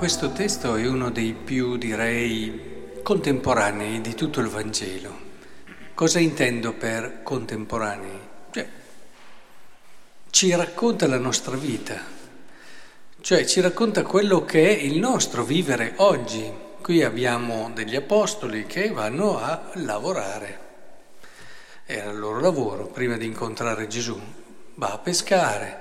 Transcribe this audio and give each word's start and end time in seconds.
questo 0.00 0.32
testo 0.32 0.76
è 0.76 0.86
uno 0.86 1.10
dei 1.10 1.34
più, 1.34 1.76
direi, 1.76 3.02
contemporanei 3.02 4.00
di 4.00 4.14
tutto 4.14 4.40
il 4.40 4.46
Vangelo. 4.46 5.14
Cosa 5.92 6.18
intendo 6.18 6.72
per 6.72 7.22
contemporanei? 7.22 8.18
Cioè, 8.50 8.68
ci 10.30 10.54
racconta 10.54 11.06
la 11.06 11.18
nostra 11.18 11.54
vita, 11.54 12.00
cioè 13.20 13.44
ci 13.44 13.60
racconta 13.60 14.02
quello 14.02 14.42
che 14.46 14.74
è 14.74 14.82
il 14.82 14.98
nostro 14.98 15.44
vivere 15.44 15.92
oggi. 15.96 16.50
Qui 16.80 17.02
abbiamo 17.02 17.70
degli 17.74 17.94
apostoli 17.94 18.64
che 18.64 18.90
vanno 18.92 19.38
a 19.38 19.68
lavorare. 19.74 20.60
Era 21.84 22.10
il 22.10 22.18
loro 22.18 22.40
lavoro 22.40 22.86
prima 22.86 23.18
di 23.18 23.26
incontrare 23.26 23.86
Gesù. 23.86 24.18
Va 24.76 24.92
a 24.92 24.98
pescare 24.98 25.80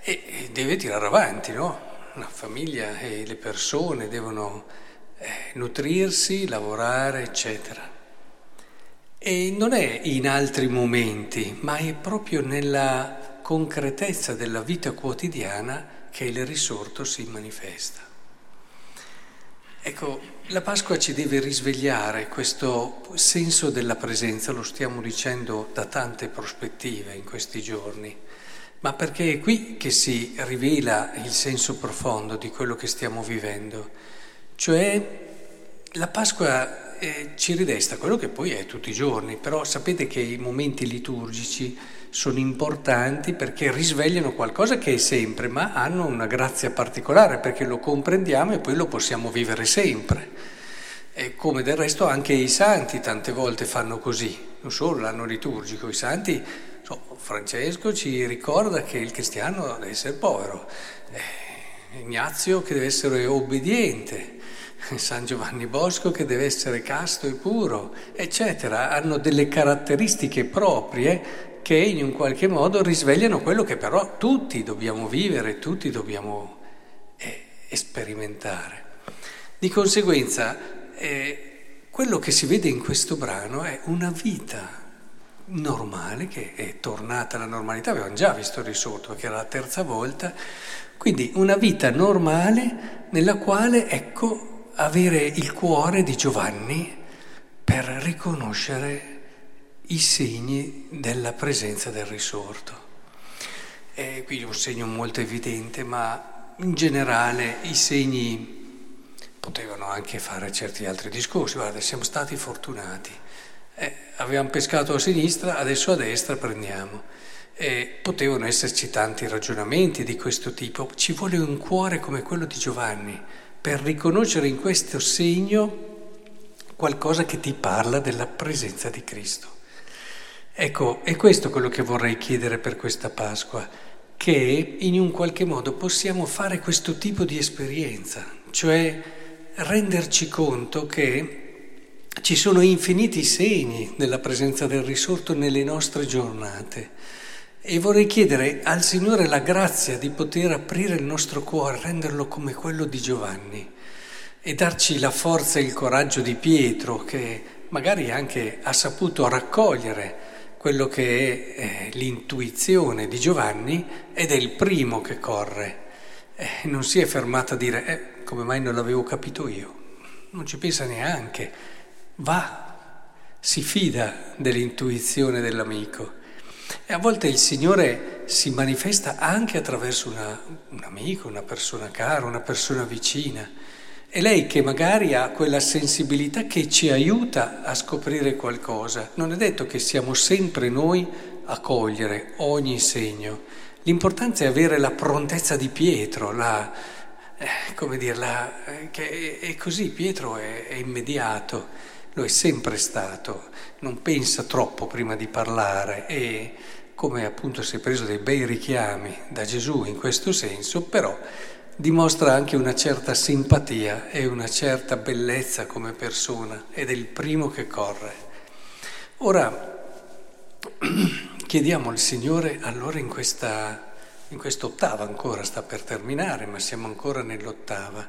e 0.00 0.48
deve 0.52 0.76
tirare 0.76 1.06
avanti, 1.06 1.50
no? 1.50 1.87
La 2.18 2.28
famiglia 2.28 2.98
e 2.98 3.24
le 3.26 3.36
persone 3.36 4.08
devono 4.08 4.66
eh, 5.18 5.28
nutrirsi, 5.54 6.46
lavorare, 6.46 7.22
eccetera. 7.22 7.96
E 9.18 9.54
non 9.56 9.72
è 9.72 10.00
in 10.04 10.28
altri 10.28 10.68
momenti, 10.68 11.58
ma 11.60 11.76
è 11.76 11.94
proprio 11.94 12.40
nella 12.40 13.40
concretezza 13.42 14.34
della 14.34 14.62
vita 14.62 14.92
quotidiana 14.92 16.06
che 16.10 16.24
il 16.24 16.46
risorto 16.46 17.04
si 17.04 17.24
manifesta. 17.24 18.00
Ecco, 19.80 20.20
la 20.48 20.60
Pasqua 20.60 20.98
ci 20.98 21.14
deve 21.14 21.40
risvegliare 21.40 22.28
questo 22.28 23.02
senso 23.14 23.70
della 23.70 23.96
presenza, 23.96 24.52
lo 24.52 24.62
stiamo 24.62 25.00
dicendo 25.00 25.70
da 25.72 25.86
tante 25.86 26.28
prospettive 26.28 27.14
in 27.14 27.24
questi 27.24 27.62
giorni 27.62 28.14
ma 28.80 28.92
perché 28.92 29.32
è 29.32 29.40
qui 29.40 29.76
che 29.76 29.90
si 29.90 30.34
rivela 30.38 31.12
il 31.16 31.30
senso 31.30 31.76
profondo 31.76 32.36
di 32.36 32.50
quello 32.50 32.76
che 32.76 32.86
stiamo 32.86 33.22
vivendo. 33.22 33.90
Cioè 34.54 35.26
la 35.92 36.06
Pasqua 36.08 36.98
eh, 36.98 37.30
ci 37.36 37.54
ridesta 37.54 37.96
quello 37.96 38.16
che 38.16 38.28
poi 38.28 38.50
è 38.50 38.66
tutti 38.66 38.90
i 38.90 38.94
giorni, 38.94 39.36
però 39.36 39.64
sapete 39.64 40.06
che 40.06 40.20
i 40.20 40.36
momenti 40.36 40.86
liturgici 40.86 41.76
sono 42.10 42.38
importanti 42.38 43.34
perché 43.34 43.72
risvegliano 43.72 44.32
qualcosa 44.32 44.78
che 44.78 44.94
è 44.94 44.96
sempre, 44.96 45.48
ma 45.48 45.72
hanno 45.72 46.06
una 46.06 46.26
grazia 46.26 46.70
particolare 46.70 47.38
perché 47.38 47.64
lo 47.64 47.78
comprendiamo 47.78 48.52
e 48.52 48.58
poi 48.58 48.74
lo 48.74 48.86
possiamo 48.86 49.30
vivere 49.30 49.64
sempre. 49.64 50.56
E 51.12 51.34
come 51.34 51.62
del 51.62 51.76
resto 51.76 52.06
anche 52.06 52.32
i 52.32 52.48
santi 52.48 53.00
tante 53.00 53.32
volte 53.32 53.64
fanno 53.64 53.98
così, 53.98 54.38
non 54.60 54.70
solo 54.70 55.00
l'anno 55.00 55.24
liturgico, 55.24 55.88
i 55.88 55.94
santi 55.94 56.42
Francesco 57.16 57.92
ci 57.92 58.24
ricorda 58.26 58.82
che 58.82 58.98
il 58.98 59.10
cristiano 59.10 59.74
deve 59.74 59.90
essere 59.90 60.14
povero, 60.14 60.66
eh, 61.10 62.00
Ignazio 62.00 62.62
che 62.62 62.74
deve 62.74 62.86
essere 62.86 63.26
obbediente, 63.26 64.36
San 64.96 65.26
Giovanni 65.26 65.66
Bosco 65.66 66.10
che 66.10 66.24
deve 66.24 66.44
essere 66.44 66.82
casto 66.82 67.26
e 67.26 67.32
puro, 67.32 67.94
eccetera. 68.14 68.90
Hanno 68.90 69.18
delle 69.18 69.48
caratteristiche 69.48 70.44
proprie 70.44 71.60
che 71.62 71.76
in 71.76 72.02
un 72.02 72.12
qualche 72.12 72.46
modo 72.46 72.82
risvegliano 72.82 73.40
quello 73.40 73.64
che 73.64 73.76
però 73.76 74.16
tutti 74.16 74.62
dobbiamo 74.62 75.08
vivere, 75.08 75.58
tutti 75.58 75.90
dobbiamo 75.90 76.58
eh, 77.16 77.44
sperimentare. 77.72 78.84
Di 79.58 79.68
conseguenza, 79.68 80.56
eh, 80.94 81.86
quello 81.90 82.18
che 82.18 82.30
si 82.30 82.46
vede 82.46 82.68
in 82.68 82.80
questo 82.80 83.16
brano 83.16 83.62
è 83.64 83.80
una 83.84 84.10
vita 84.10 84.87
normale, 85.48 86.28
che 86.28 86.54
è 86.54 86.80
tornata 86.80 87.36
alla 87.36 87.46
normalità, 87.46 87.90
avevamo 87.90 88.14
già 88.14 88.32
visto 88.32 88.60
il 88.60 88.66
risorto 88.66 89.08
perché 89.08 89.26
era 89.26 89.36
la 89.36 89.44
terza 89.44 89.82
volta, 89.82 90.32
quindi 90.96 91.32
una 91.34 91.56
vita 91.56 91.90
normale 91.90 93.06
nella 93.10 93.36
quale, 93.36 93.88
ecco, 93.88 94.70
avere 94.74 95.24
il 95.24 95.52
cuore 95.52 96.02
di 96.02 96.16
Giovanni 96.16 96.96
per 97.64 97.84
riconoscere 97.84 99.16
i 99.86 99.98
segni 99.98 100.88
della 100.90 101.32
presenza 101.32 101.90
del 101.90 102.06
risorto. 102.06 102.86
E 103.94 104.22
qui 104.24 104.42
un 104.42 104.54
segno 104.54 104.86
molto 104.86 105.20
evidente, 105.20 105.82
ma 105.82 106.54
in 106.58 106.74
generale 106.74 107.58
i 107.62 107.74
segni 107.74 108.56
potevano 109.40 109.88
anche 109.88 110.18
fare 110.18 110.52
certi 110.52 110.84
altri 110.84 111.10
discorsi, 111.10 111.56
guarda, 111.56 111.80
siamo 111.80 112.04
stati 112.04 112.36
fortunati. 112.36 113.10
Eh, 113.74 113.96
avevamo 114.18 114.50
pescato 114.50 114.94
a 114.94 114.98
sinistra, 114.98 115.58
adesso 115.58 115.92
a 115.92 115.96
destra 115.96 116.36
prendiamo. 116.36 117.02
Eh, 117.54 117.98
potevano 118.02 118.46
esserci 118.46 118.88
tanti 118.88 119.26
ragionamenti 119.26 120.04
di 120.04 120.16
questo 120.16 120.54
tipo. 120.54 120.88
Ci 120.94 121.12
vuole 121.12 121.38
un 121.38 121.58
cuore 121.58 121.98
come 121.98 122.22
quello 122.22 122.44
di 122.44 122.56
Giovanni 122.56 123.20
per 123.60 123.80
riconoscere 123.80 124.46
in 124.46 124.60
questo 124.60 125.00
segno 125.00 125.86
qualcosa 126.76 127.24
che 127.24 127.40
ti 127.40 127.54
parla 127.54 127.98
della 127.98 128.26
presenza 128.26 128.88
di 128.88 129.02
Cristo. 129.02 129.56
Ecco, 130.52 131.00
è 131.02 131.16
questo 131.16 131.50
quello 131.50 131.68
che 131.68 131.82
vorrei 131.82 132.16
chiedere 132.18 132.58
per 132.58 132.76
questa 132.76 133.10
Pasqua, 133.10 133.68
che 134.16 134.76
in 134.78 134.98
un 135.00 135.10
qualche 135.10 135.44
modo 135.44 135.72
possiamo 135.72 136.26
fare 136.26 136.60
questo 136.60 136.98
tipo 136.98 137.24
di 137.24 137.38
esperienza, 137.38 138.24
cioè 138.50 139.00
renderci 139.54 140.28
conto 140.28 140.86
che 140.86 141.47
ci 142.20 142.36
sono 142.36 142.60
infiniti 142.60 143.22
segni 143.22 143.94
della 143.96 144.18
presenza 144.18 144.66
del 144.66 144.82
risorto 144.82 145.34
nelle 145.34 145.62
nostre 145.62 146.06
giornate 146.06 146.90
e 147.60 147.78
vorrei 147.78 148.06
chiedere 148.06 148.60
al 148.62 148.82
Signore 148.82 149.26
la 149.26 149.40
grazia 149.40 149.98
di 149.98 150.10
poter 150.10 150.52
aprire 150.52 150.94
il 150.94 151.04
nostro 151.04 151.42
cuore, 151.42 151.80
renderlo 151.82 152.26
come 152.26 152.54
quello 152.54 152.84
di 152.84 152.98
Giovanni 153.00 153.72
e 154.40 154.54
darci 154.54 154.98
la 154.98 155.10
forza 155.10 155.58
e 155.58 155.62
il 155.62 155.72
coraggio 155.72 156.20
di 156.20 156.34
Pietro 156.34 157.04
che 157.04 157.42
magari 157.68 158.10
anche 158.10 158.58
ha 158.62 158.72
saputo 158.72 159.28
raccogliere 159.28 160.16
quello 160.56 160.88
che 160.88 161.54
è 161.54 161.60
eh, 161.60 161.90
l'intuizione 161.92 163.06
di 163.06 163.18
Giovanni 163.18 163.86
ed 164.12 164.30
è 164.32 164.34
il 164.34 164.50
primo 164.50 165.00
che 165.00 165.18
corre. 165.18 165.86
Eh, 166.36 166.48
non 166.64 166.82
si 166.82 167.00
è 167.00 167.04
fermato 167.04 167.54
a 167.54 167.56
dire 167.56 167.84
eh, 167.84 168.24
come 168.24 168.44
mai 168.44 168.60
non 168.60 168.74
l'avevo 168.74 169.02
capito 169.02 169.46
io, 169.48 169.74
non 170.30 170.46
ci 170.46 170.58
pensa 170.58 170.84
neanche 170.84 171.76
va, 172.18 172.74
si 173.40 173.62
fida 173.62 174.34
dell'intuizione 174.36 175.40
dell'amico. 175.40 176.14
E 176.86 176.92
a 176.92 176.98
volte 176.98 177.28
il 177.28 177.38
Signore 177.38 178.22
si 178.26 178.50
manifesta 178.50 179.16
anche 179.18 179.58
attraverso 179.58 180.10
una, 180.10 180.40
un 180.70 180.82
amico, 180.84 181.28
una 181.28 181.42
persona 181.42 181.90
cara, 181.90 182.26
una 182.26 182.40
persona 182.40 182.84
vicina. 182.84 183.48
È 184.08 184.20
lei 184.20 184.46
che 184.46 184.62
magari 184.62 185.14
ha 185.14 185.30
quella 185.30 185.60
sensibilità 185.60 186.44
che 186.46 186.68
ci 186.68 186.90
aiuta 186.90 187.62
a 187.62 187.74
scoprire 187.74 188.36
qualcosa. 188.36 189.10
Non 189.14 189.32
è 189.32 189.36
detto 189.36 189.66
che 189.66 189.78
siamo 189.78 190.14
sempre 190.14 190.68
noi 190.68 191.06
a 191.44 191.60
cogliere 191.60 192.32
ogni 192.38 192.78
segno. 192.78 193.44
L'importante 193.82 194.44
è 194.44 194.48
avere 194.48 194.78
la 194.78 194.90
prontezza 194.90 195.56
di 195.56 195.68
Pietro, 195.68 196.32
la, 196.32 196.72
eh, 197.38 197.74
come 197.74 197.96
dirla, 197.96 198.64
eh, 198.64 198.90
che 198.90 199.38
è, 199.40 199.46
è, 199.46 199.54
così, 199.56 199.90
Pietro 199.90 200.36
è, 200.36 200.66
è 200.66 200.74
immediato. 200.74 201.68
Lo 202.18 202.24
è 202.24 202.28
sempre 202.28 202.78
stato, 202.78 203.44
non 203.78 204.02
pensa 204.02 204.42
troppo 204.42 204.88
prima 204.88 205.14
di 205.14 205.28
parlare 205.28 206.08
e 206.08 206.52
come 206.96 207.24
appunto 207.24 207.62
si 207.62 207.76
è 207.76 207.78
preso 207.78 208.06
dei 208.06 208.18
bei 208.18 208.44
richiami 208.44 209.16
da 209.28 209.44
Gesù 209.44 209.84
in 209.84 209.96
questo 209.96 210.32
senso, 210.32 210.82
però 210.82 211.16
dimostra 211.76 212.34
anche 212.34 212.56
una 212.56 212.74
certa 212.74 213.14
simpatia 213.14 214.10
e 214.10 214.26
una 214.26 214.48
certa 214.48 214.96
bellezza 214.96 215.66
come 215.66 215.92
persona 215.92 216.64
ed 216.72 216.90
è 216.90 216.92
il 216.92 217.06
primo 217.06 217.50
che 217.50 217.68
corre. 217.68 218.12
Ora 219.18 219.78
chiediamo 221.46 221.88
al 221.88 221.98
Signore 221.98 222.58
allora 222.62 222.98
in 222.98 223.06
questa, 223.06 223.92
in 224.30 224.38
quest'ottava 224.38 225.04
ancora, 225.04 225.44
sta 225.44 225.62
per 225.62 225.82
terminare, 225.82 226.46
ma 226.46 226.58
siamo 226.58 226.88
ancora 226.88 227.22
nell'ottava, 227.22 228.08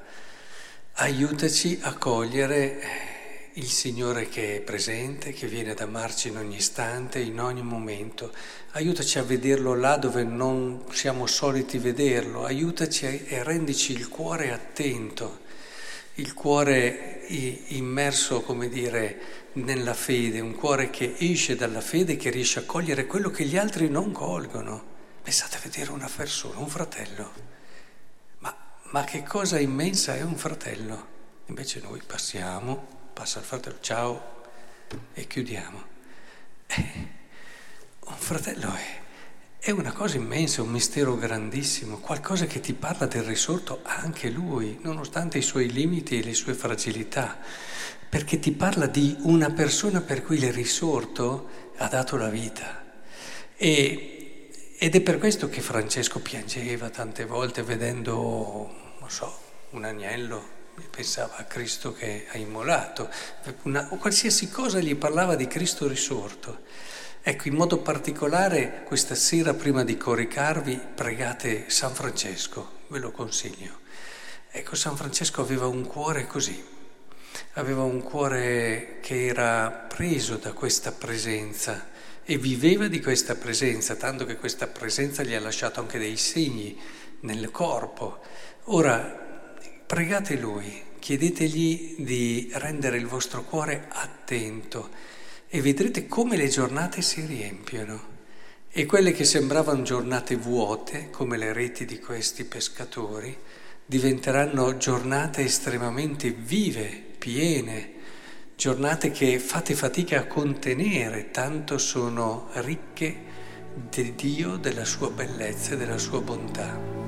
aiutaci 0.94 1.78
a 1.84 1.94
cogliere 1.94 3.18
il 3.54 3.70
Signore 3.70 4.30
che 4.30 4.58
è 4.58 4.62
presente, 4.62 5.34
che 5.34 5.48
viene 5.48 5.72
ad 5.72 5.80
amarci 5.80 6.28
in 6.28 6.38
ogni 6.38 6.58
istante, 6.58 7.20
in 7.20 7.40
ogni 7.40 7.64
momento. 7.64 8.32
Aiutaci 8.72 9.18
a 9.18 9.24
vederlo 9.24 9.74
là 9.74 9.98
dove 9.98 10.24
non 10.24 10.84
siamo 10.92 11.26
soliti 11.26 11.78
vederlo, 11.78 12.46
aiutaci 12.46 13.26
e 13.26 13.44
rendici 13.44 13.94
il 13.94 14.08
cuore 14.08 14.52
attento, 14.52 15.40
il 16.16 16.34
cuore 16.34 17.26
immerso, 17.28 18.42
come 18.42 18.70
dire, 18.70 19.48
nella 19.54 19.94
fede, 19.94 20.40
un 20.40 20.56
cuore 20.56 20.90
che 20.90 21.16
esce 21.18 21.56
dalla 21.56 21.82
fede, 21.82 22.18
che 22.18 22.30
riesce 22.30 22.60
a 22.60 22.64
cogliere 22.64 23.08
quello 23.08 23.32
che 23.32 23.46
gli 23.46 23.58
altri 23.58 23.90
non 23.90 24.12
colgono. 24.12 24.98
Pensate 25.24 25.58
a 25.58 25.62
vedere 25.64 25.92
una 25.92 26.10
persona, 26.14 26.60
un 26.60 26.68
fratello. 26.68 27.32
Ma, 28.40 28.56
ma 28.92 29.04
che 29.04 29.24
cosa 29.24 29.60
immensa 29.60 30.16
è 30.16 30.22
un 30.22 30.36
fratello? 30.36 31.18
Invece 31.48 31.82
noi 31.82 32.02
passiamo 32.06 32.99
passa 33.20 33.40
il 33.40 33.46
fratello, 33.46 33.78
ciao, 33.82 34.22
e 35.14 35.28
chiudiamo. 35.28 35.84
Eh, 36.68 37.08
un 38.06 38.16
fratello 38.16 38.74
è, 38.74 39.02
è 39.60 39.72
una 39.72 39.92
cosa 39.92 40.16
immensa, 40.16 40.62
un 40.62 40.70
mistero 40.70 41.18
grandissimo, 41.18 41.98
qualcosa 41.98 42.46
che 42.46 42.62
ti 42.62 42.74
parla 42.74 43.08
del 43.08 43.24
risorto 43.24 43.82
anche 43.84 44.30
lui, 44.30 44.80
nonostante 44.84 45.38
i 45.38 45.42
suoi 45.42 45.70
limiti 45.70 46.18
e 46.18 46.24
le 46.24 46.34
sue 46.34 46.54
fragilità, 46.54 47.38
perché 48.08 48.40
ti 48.40 48.54
parla 48.54 48.88
di 48.88 49.18
una 49.24 49.50
persona 49.50 50.00
per 50.00 50.24
cui 50.24 50.38
il 50.38 50.54
risorto 50.54 51.50
ha 51.76 51.90
dato 51.90 52.16
la 52.16 52.30
vita. 52.30 52.86
E, 53.58 54.48
ed 54.78 54.96
è 54.96 55.02
per 55.02 55.18
questo 55.18 55.50
che 55.50 55.60
Francesco 55.60 56.22
piangeva 56.22 56.90
tante 56.90 57.26
volte 57.26 57.64
vedendo, 57.64 58.96
non 58.98 59.10
so, 59.10 59.38
un 59.72 59.84
agnello, 59.84 60.59
pensava 60.84 61.38
a 61.38 61.44
Cristo 61.46 61.94
che 61.94 62.28
ha 62.32 62.38
immolato, 62.38 63.10
una, 63.64 63.88
qualsiasi 63.88 64.50
cosa 64.50 64.80
gli 64.80 64.96
parlava 64.96 65.36
di 65.36 65.48
Cristo 65.48 65.88
risorto. 65.88 66.62
Ecco, 67.22 67.48
in 67.48 67.56
modo 67.56 67.80
particolare 67.80 68.84
questa 68.86 69.16
sera 69.16 69.54
prima 69.54 69.84
di 69.84 69.98
coricarvi 69.98 70.80
pregate 70.96 71.70
San 71.70 71.94
Francesco, 71.94 72.78
ve 72.88 73.00
lo 73.00 73.12
consiglio. 73.12 73.80
Ecco, 74.52 74.76
San 74.76 74.96
Francesco 74.96 75.42
aveva 75.42 75.68
un 75.68 75.86
cuore 75.86 76.26
così, 76.26 76.64
aveva 77.54 77.84
un 77.84 78.02
cuore 78.02 79.00
che 79.02 79.26
era 79.26 79.70
preso 79.70 80.38
da 80.38 80.54
questa 80.54 80.92
presenza 80.92 81.90
e 82.24 82.38
viveva 82.38 82.88
di 82.88 83.02
questa 83.02 83.36
presenza, 83.36 83.96
tanto 83.96 84.26
che 84.26 84.38
questa 84.38 84.68
presenza 84.68 85.24
gli 85.24 85.34
ha 85.34 85.40
lasciato 85.40 85.80
anche 85.80 86.00
dei 86.00 86.16
segni 86.16 86.80
nel 87.22 87.52
corpo. 87.52 88.20
Ora, 88.66 89.29
pregate 89.90 90.38
lui, 90.38 90.84
chiedetegli 91.00 91.96
di 91.98 92.52
rendere 92.54 92.98
il 92.98 93.08
vostro 93.08 93.44
cuore 93.44 93.88
attento 93.90 94.90
e 95.48 95.62
vedrete 95.62 96.06
come 96.06 96.38
le 96.38 96.48
giornate 96.48 97.02
si 97.02 97.26
riempiono. 97.26 98.18
E 98.70 98.86
quelle 98.86 99.14
che 99.14 99.26
sembravano 99.26 99.82
giornate 99.82 100.36
vuote, 100.36 101.10
come 101.10 101.38
le 101.38 101.54
reti 101.54 101.86
di 101.86 101.98
questi 101.98 102.44
pescatori, 102.44 103.36
diventeranno 103.84 104.78
giornate 104.78 105.42
estremamente 105.42 106.30
vive, 106.30 106.86
piene, 107.18 107.94
giornate 108.56 109.10
che 109.10 109.40
fate 109.40 109.74
fatica 109.74 110.20
a 110.20 110.28
contenere, 110.28 111.32
tanto 111.32 111.80
sono 111.80 112.50
ricche 112.58 113.24
di 113.90 114.14
Dio, 114.14 114.58
della 114.58 114.86
sua 114.86 115.10
bellezza 115.10 115.74
e 115.74 115.78
della 115.78 115.98
sua 115.98 116.22
bontà. 116.22 116.99